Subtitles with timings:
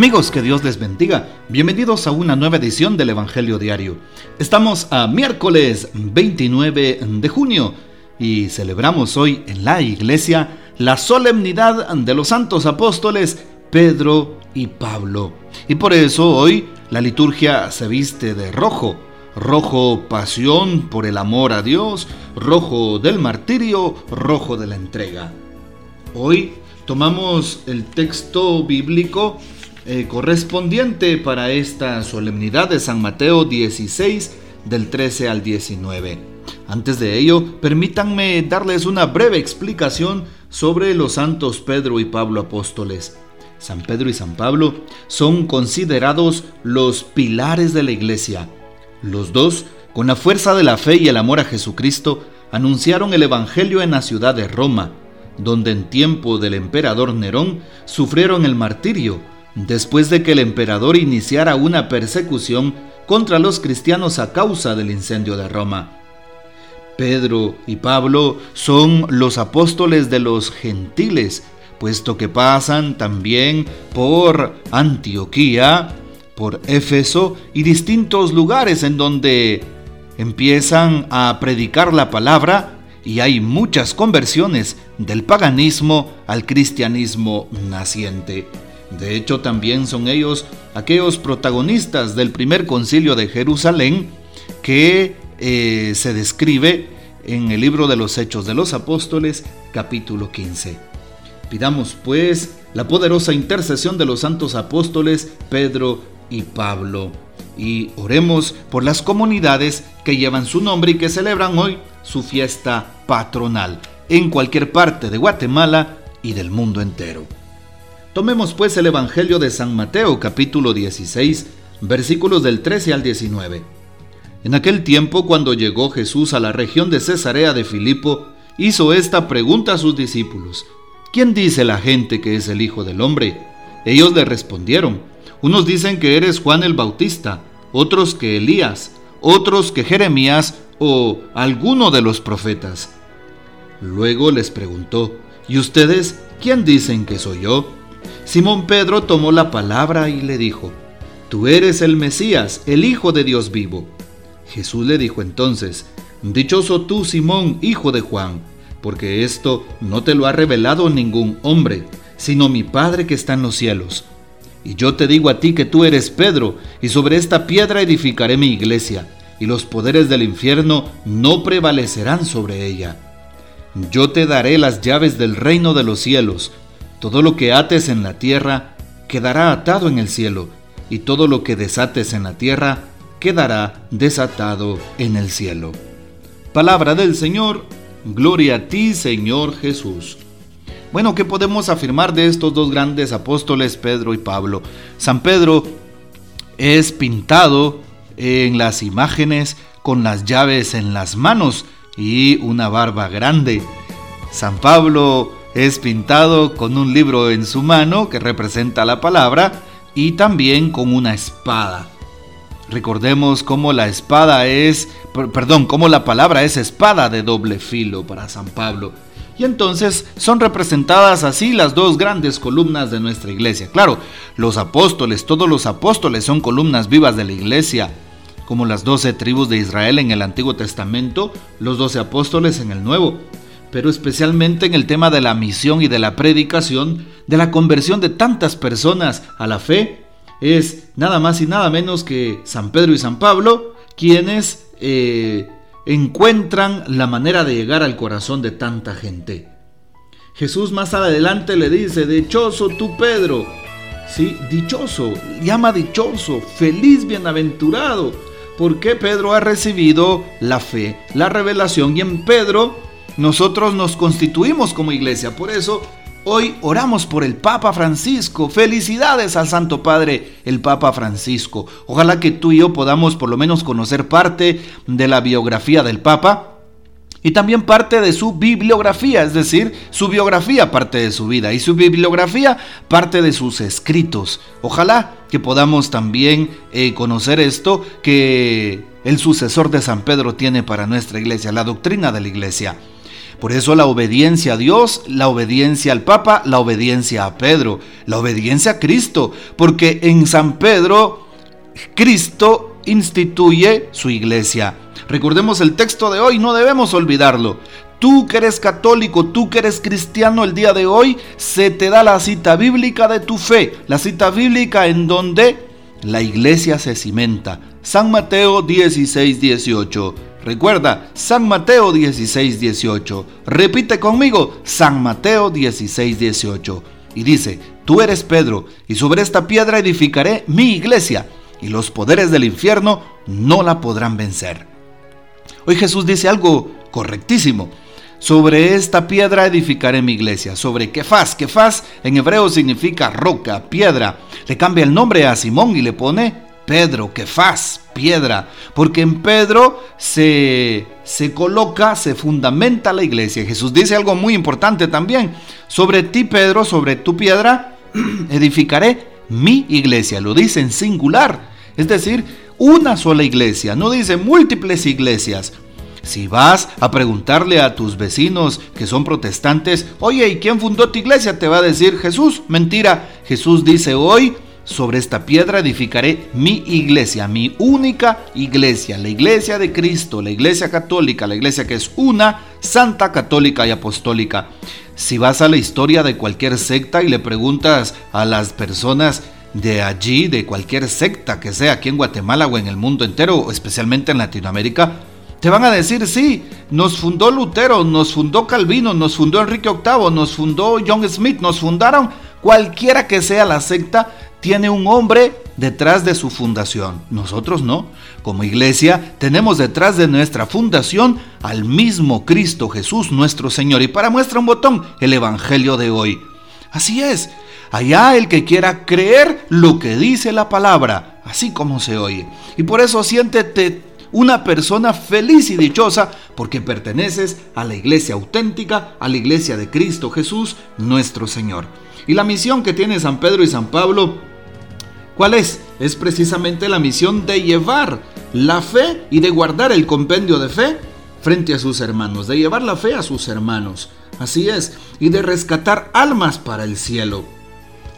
[0.00, 1.28] Amigos, que Dios les bendiga.
[1.50, 3.98] Bienvenidos a una nueva edición del Evangelio Diario.
[4.38, 7.74] Estamos a miércoles 29 de junio
[8.18, 15.34] y celebramos hoy en la iglesia la solemnidad de los santos apóstoles Pedro y Pablo.
[15.68, 18.96] Y por eso hoy la liturgia se viste de rojo.
[19.36, 25.30] Rojo pasión por el amor a Dios, rojo del martirio, rojo de la entrega.
[26.14, 26.54] Hoy
[26.86, 29.36] tomamos el texto bíblico
[29.86, 36.18] eh, correspondiente para esta solemnidad de San Mateo 16 del 13 al 19.
[36.68, 43.18] Antes de ello, permítanme darles una breve explicación sobre los santos Pedro y Pablo apóstoles.
[43.58, 44.74] San Pedro y San Pablo
[45.06, 48.48] son considerados los pilares de la iglesia.
[49.02, 53.22] Los dos, con la fuerza de la fe y el amor a Jesucristo, anunciaron el
[53.22, 54.92] Evangelio en la ciudad de Roma,
[55.38, 59.20] donde en tiempo del emperador Nerón sufrieron el martirio,
[59.54, 62.74] después de que el emperador iniciara una persecución
[63.06, 66.00] contra los cristianos a causa del incendio de Roma.
[66.96, 71.42] Pedro y Pablo son los apóstoles de los gentiles,
[71.78, 75.94] puesto que pasan también por Antioquía,
[76.36, 79.62] por Éfeso y distintos lugares en donde
[80.18, 88.46] empiezan a predicar la palabra y hay muchas conversiones del paganismo al cristianismo naciente.
[88.98, 94.08] De hecho, también son ellos aquellos protagonistas del primer concilio de Jerusalén
[94.62, 96.88] que eh, se describe
[97.24, 100.76] en el libro de los Hechos de los Apóstoles, capítulo 15.
[101.48, 107.10] Pidamos pues la poderosa intercesión de los santos apóstoles Pedro y Pablo
[107.58, 113.02] y oremos por las comunidades que llevan su nombre y que celebran hoy su fiesta
[113.06, 117.26] patronal en cualquier parte de Guatemala y del mundo entero.
[118.20, 121.46] Tomemos pues el Evangelio de San Mateo capítulo 16
[121.80, 123.62] versículos del 13 al 19.
[124.44, 128.26] En aquel tiempo cuando llegó Jesús a la región de Cesarea de Filipo,
[128.58, 130.66] hizo esta pregunta a sus discípulos.
[131.14, 133.40] ¿Quién dice la gente que es el Hijo del Hombre?
[133.86, 135.00] Ellos le respondieron,
[135.40, 137.40] unos dicen que eres Juan el Bautista,
[137.72, 142.90] otros que Elías, otros que Jeremías o alguno de los profetas.
[143.80, 145.10] Luego les preguntó,
[145.48, 147.79] ¿y ustedes quién dicen que soy yo?
[148.30, 150.70] Simón Pedro tomó la palabra y le dijo,
[151.28, 153.88] Tú eres el Mesías, el Hijo de Dios vivo.
[154.46, 155.86] Jesús le dijo entonces,
[156.22, 158.40] Dichoso tú, Simón, hijo de Juan,
[158.82, 161.82] porque esto no te lo ha revelado ningún hombre,
[162.18, 164.04] sino mi Padre que está en los cielos.
[164.62, 168.36] Y yo te digo a ti que tú eres Pedro, y sobre esta piedra edificaré
[168.36, 169.08] mi iglesia,
[169.40, 172.96] y los poderes del infierno no prevalecerán sobre ella.
[173.90, 176.52] Yo te daré las llaves del reino de los cielos.
[177.00, 178.76] Todo lo que ates en la tierra
[179.08, 180.48] quedará atado en el cielo,
[180.90, 182.84] y todo lo que desates en la tierra
[183.20, 185.72] quedará desatado en el cielo.
[186.52, 187.64] Palabra del Señor,
[188.04, 190.18] gloria a ti Señor Jesús.
[190.92, 194.62] Bueno, ¿qué podemos afirmar de estos dos grandes apóstoles, Pedro y Pablo?
[194.98, 195.62] San Pedro
[196.58, 197.80] es pintado
[198.16, 201.64] en las imágenes con las llaves en las manos
[201.96, 203.62] y una barba grande.
[204.32, 209.62] San Pablo es pintado con un libro en su mano que representa la palabra
[209.94, 211.88] y también con una espada.
[212.68, 214.88] Recordemos cómo la espada es,
[215.32, 218.92] perdón, cómo la palabra es espada de doble filo para San Pablo.
[219.36, 223.70] Y entonces son representadas así las dos grandes columnas de nuestra iglesia.
[223.72, 223.98] Claro,
[224.36, 227.90] los apóstoles, todos los apóstoles son columnas vivas de la iglesia,
[228.44, 232.84] como las doce tribus de Israel en el Antiguo Testamento, los doce apóstoles en el
[232.84, 233.18] Nuevo.
[233.70, 238.00] Pero especialmente en el tema de la misión y de la predicación, de la conversión
[238.00, 240.04] de tantas personas a la fe,
[240.40, 245.50] es nada más y nada menos que San Pedro y San Pablo quienes eh,
[245.84, 249.48] encuentran la manera de llegar al corazón de tanta gente.
[250.34, 253.46] Jesús más adelante le dice, dichoso tú Pedro,
[254.08, 255.12] sí, dichoso,
[255.42, 258.12] llama dichoso, feliz, bienaventurado,
[258.56, 262.78] porque Pedro ha recibido la fe, la revelación y en Pedro
[263.16, 265.36] nosotros nos constituimos como iglesia.
[265.36, 265.82] Por eso
[266.24, 268.50] Hoy oramos por el Papa Francisco.
[268.50, 271.66] Felicidades al Santo Padre, el Papa Francisco.
[271.86, 276.00] Ojalá que tú y yo podamos por lo menos conocer parte de la biografía del
[276.00, 276.58] Papa
[277.22, 281.60] y también parte de su bibliografía, es decir, su biografía parte de su vida y
[281.60, 282.58] su bibliografía
[282.88, 284.40] parte de sus escritos.
[284.60, 290.86] Ojalá que podamos también eh, conocer esto que el sucesor de San Pedro tiene para
[290.86, 292.76] nuestra iglesia, la doctrina de la iglesia.
[293.40, 298.18] Por eso la obediencia a Dios, la obediencia al Papa, la obediencia a Pedro, la
[298.18, 301.26] obediencia a Cristo, porque en San Pedro
[301.94, 304.74] Cristo instituye su iglesia.
[305.08, 307.58] Recordemos el texto de hoy, no debemos olvidarlo.
[307.98, 312.02] Tú que eres católico, tú que eres cristiano el día de hoy, se te da
[312.02, 315.56] la cita bíblica de tu fe, la cita bíblica en donde
[316.02, 317.60] la iglesia se cimenta.
[317.82, 320.29] San Mateo 16, 18.
[320.44, 323.26] Recuerda, San Mateo 16, 18.
[323.46, 326.82] Repite conmigo, San Mateo 16, 18.
[327.14, 331.28] Y dice, tú eres Pedro, y sobre esta piedra edificaré mi iglesia,
[331.60, 334.66] y los poderes del infierno no la podrán vencer.
[335.66, 337.68] Hoy Jesús dice algo correctísimo.
[338.18, 340.54] Sobre esta piedra edificaré mi iglesia.
[340.54, 341.34] Sobre Kefas.
[341.34, 344.18] Kefas en hebreo significa roca, piedra.
[344.46, 348.48] Le cambia el nombre a Simón y le pone Pedro, Kefas, piedra.
[348.76, 353.44] Porque en Pedro se, se coloca, se fundamenta la iglesia.
[353.44, 355.32] Jesús dice algo muy importante también.
[355.66, 357.76] Sobre ti, Pedro, sobre tu piedra,
[358.30, 360.20] edificaré mi iglesia.
[360.20, 361.40] Lo dice en singular.
[361.76, 362.24] Es decir,
[362.56, 363.74] una sola iglesia.
[363.74, 365.52] No dice múltiples iglesias.
[366.02, 371.00] Si vas a preguntarle a tus vecinos que son protestantes, oye, ¿y quién fundó tu
[371.00, 371.36] iglesia?
[371.36, 372.42] Te va a decir Jesús.
[372.46, 373.10] Mentira.
[373.26, 374.36] Jesús dice hoy,
[374.70, 380.70] sobre esta piedra edificaré mi iglesia, mi única iglesia, la iglesia de Cristo, la iglesia
[380.70, 384.46] católica, la iglesia que es una, santa, católica y apostólica.
[384.94, 389.24] Si vas a la historia de cualquier secta y le preguntas a las personas
[389.54, 393.50] de allí, de cualquier secta que sea aquí en Guatemala o en el mundo entero,
[393.50, 394.92] especialmente en Latinoamérica,
[395.40, 400.12] te van a decir, sí, nos fundó Lutero, nos fundó Calvino, nos fundó Enrique VIII,
[400.12, 406.04] nos fundó John Smith, nos fundaron cualquiera que sea la secta, tiene un hombre detrás
[406.04, 407.02] de su fundación.
[407.10, 407.86] Nosotros no.
[408.22, 413.82] Como iglesia tenemos detrás de nuestra fundación al mismo Cristo Jesús nuestro Señor.
[413.82, 416.18] Y para muestra un botón, el Evangelio de hoy.
[416.72, 417.30] Así es.
[417.70, 422.26] Allá el que quiera creer lo que dice la palabra, así como se oye.
[422.56, 423.82] Y por eso siéntete
[424.12, 429.70] una persona feliz y dichosa porque perteneces a la iglesia auténtica, a la iglesia de
[429.70, 431.66] Cristo Jesús, nuestro Señor.
[432.06, 434.18] Y la misión que tiene San Pedro y San Pablo,
[435.20, 435.60] ¿cuál es?
[435.78, 438.00] Es precisamente la misión de llevar
[438.32, 440.78] la fe y de guardar el compendio de fe
[441.20, 443.90] frente a sus hermanos, de llevar la fe a sus hermanos.
[444.18, 447.26] Así es, y de rescatar almas para el cielo.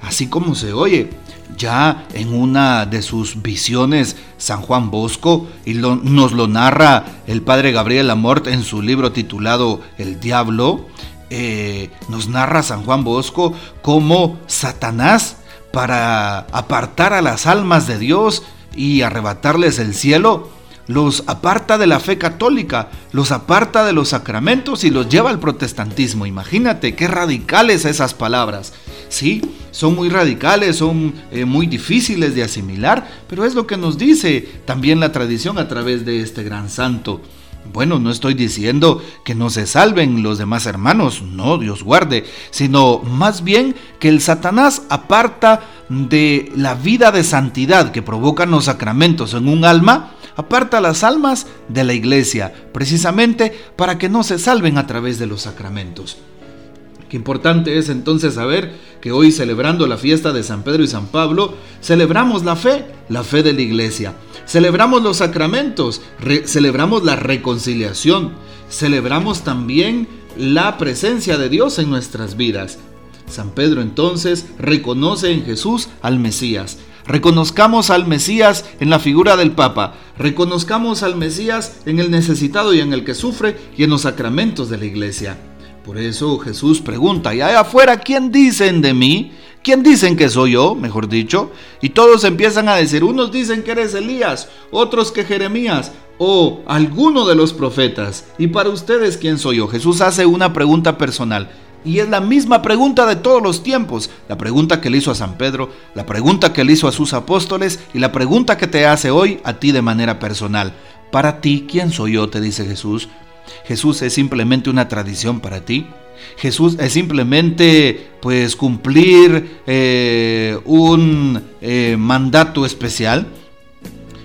[0.02, 1.10] Así como se oye,
[1.56, 7.70] ya en una de sus visiones, San Juan Bosco, y nos lo narra el padre
[7.70, 10.88] Gabriel Amort en su libro titulado El Diablo,
[11.30, 15.36] eh, nos narra San Juan Bosco cómo Satanás,
[15.72, 18.42] para apartar a las almas de Dios
[18.74, 20.50] y arrebatarles el cielo,
[20.86, 25.38] los aparta de la fe católica, los aparta de los sacramentos y los lleva al
[25.38, 26.26] protestantismo.
[26.26, 28.72] Imagínate qué radicales esas palabras.
[29.08, 33.98] Sí, son muy radicales, son eh, muy difíciles de asimilar, pero es lo que nos
[33.98, 37.20] dice también la tradición a través de este gran santo.
[37.70, 42.98] Bueno, no estoy diciendo que no se salven los demás hermanos, no, Dios guarde, sino
[42.98, 49.34] más bien que el Satanás aparta de la vida de santidad que provocan los sacramentos
[49.34, 54.76] en un alma, aparta las almas de la iglesia, precisamente para que no se salven
[54.76, 56.18] a través de los sacramentos.
[57.08, 61.08] Qué importante es entonces saber que hoy celebrando la fiesta de San Pedro y San
[61.08, 64.14] Pablo, celebramos la fe, la fe de la iglesia.
[64.52, 66.02] Celebramos los sacramentos,
[66.44, 68.32] celebramos la reconciliación,
[68.68, 70.06] celebramos también
[70.36, 72.78] la presencia de Dios en nuestras vidas.
[73.26, 76.76] San Pedro entonces reconoce en Jesús al Mesías.
[77.06, 79.94] Reconozcamos al Mesías en la figura del Papa.
[80.18, 84.68] Reconozcamos al Mesías en el necesitado y en el que sufre y en los sacramentos
[84.68, 85.38] de la iglesia.
[85.82, 89.32] Por eso Jesús pregunta, ¿y allá afuera quién dicen de mí?
[89.62, 91.52] ¿Quién dicen que soy yo, mejor dicho?
[91.80, 97.26] Y todos empiezan a decir, unos dicen que eres Elías, otros que Jeremías o alguno
[97.26, 98.24] de los profetas.
[98.38, 99.68] ¿Y para ustedes quién soy yo?
[99.68, 101.50] Jesús hace una pregunta personal.
[101.84, 104.10] Y es la misma pregunta de todos los tiempos.
[104.28, 107.12] La pregunta que le hizo a San Pedro, la pregunta que le hizo a sus
[107.12, 110.72] apóstoles y la pregunta que te hace hoy a ti de manera personal.
[111.12, 112.28] Para ti, ¿quién soy yo?
[112.28, 113.08] te dice Jesús.
[113.64, 115.86] Jesús es simplemente una tradición para ti.
[116.36, 123.26] Jesús es simplemente pues cumplir eh, un eh, mandato especial.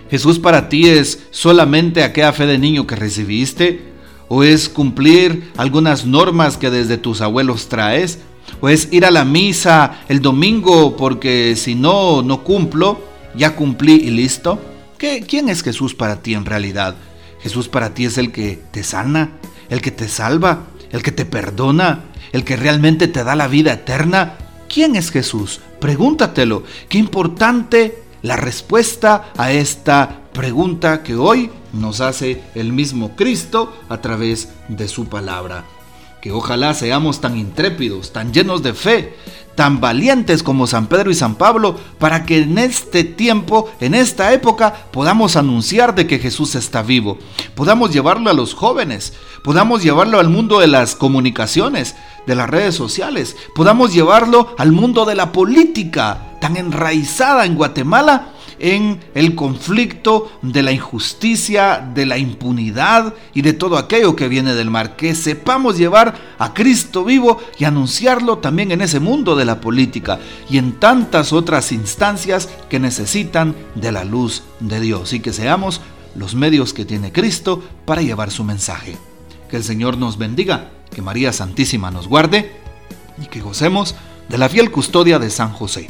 [0.09, 3.81] Jesús para ti es solamente aquella fe de niño que recibiste
[4.29, 8.19] o es cumplir algunas normas que desde tus abuelos traes
[8.61, 13.01] o es ir a la misa el domingo porque si no no cumplo
[13.35, 14.59] ya cumplí y listo.
[14.97, 16.95] ¿Qué, ¿Quién es Jesús para ti en realidad?
[17.41, 19.31] Jesús para ti es el que te sana,
[19.69, 23.73] el que te salva, el que te perdona, el que realmente te da la vida
[23.73, 24.33] eterna.
[24.67, 25.61] ¿Quién es Jesús?
[25.79, 26.63] Pregúntatelo.
[26.89, 34.01] Qué importante la respuesta a esta pregunta que hoy nos hace el mismo Cristo a
[34.01, 35.65] través de su palabra.
[36.21, 39.15] Que ojalá seamos tan intrépidos, tan llenos de fe,
[39.57, 44.31] tan valientes como San Pedro y San Pablo, para que en este tiempo, en esta
[44.31, 47.17] época, podamos anunciar de que Jesús está vivo,
[47.55, 51.95] podamos llevarlo a los jóvenes, podamos llevarlo al mundo de las comunicaciones,
[52.27, 58.33] de las redes sociales, podamos llevarlo al mundo de la política, tan enraizada en Guatemala,
[58.59, 64.53] en el conflicto de la injusticia, de la impunidad y de todo aquello que viene
[64.53, 64.95] del mar.
[64.95, 70.19] Que sepamos llevar a Cristo vivo y anunciarlo también en ese mundo de la política
[70.49, 75.81] y en tantas otras instancias que necesitan de la luz de Dios y que seamos
[76.15, 78.97] los medios que tiene Cristo para llevar su mensaje.
[79.49, 82.51] Que el Señor nos bendiga, que María Santísima nos guarde
[83.21, 83.95] y que gocemos
[84.29, 85.89] de la fiel custodia de San José.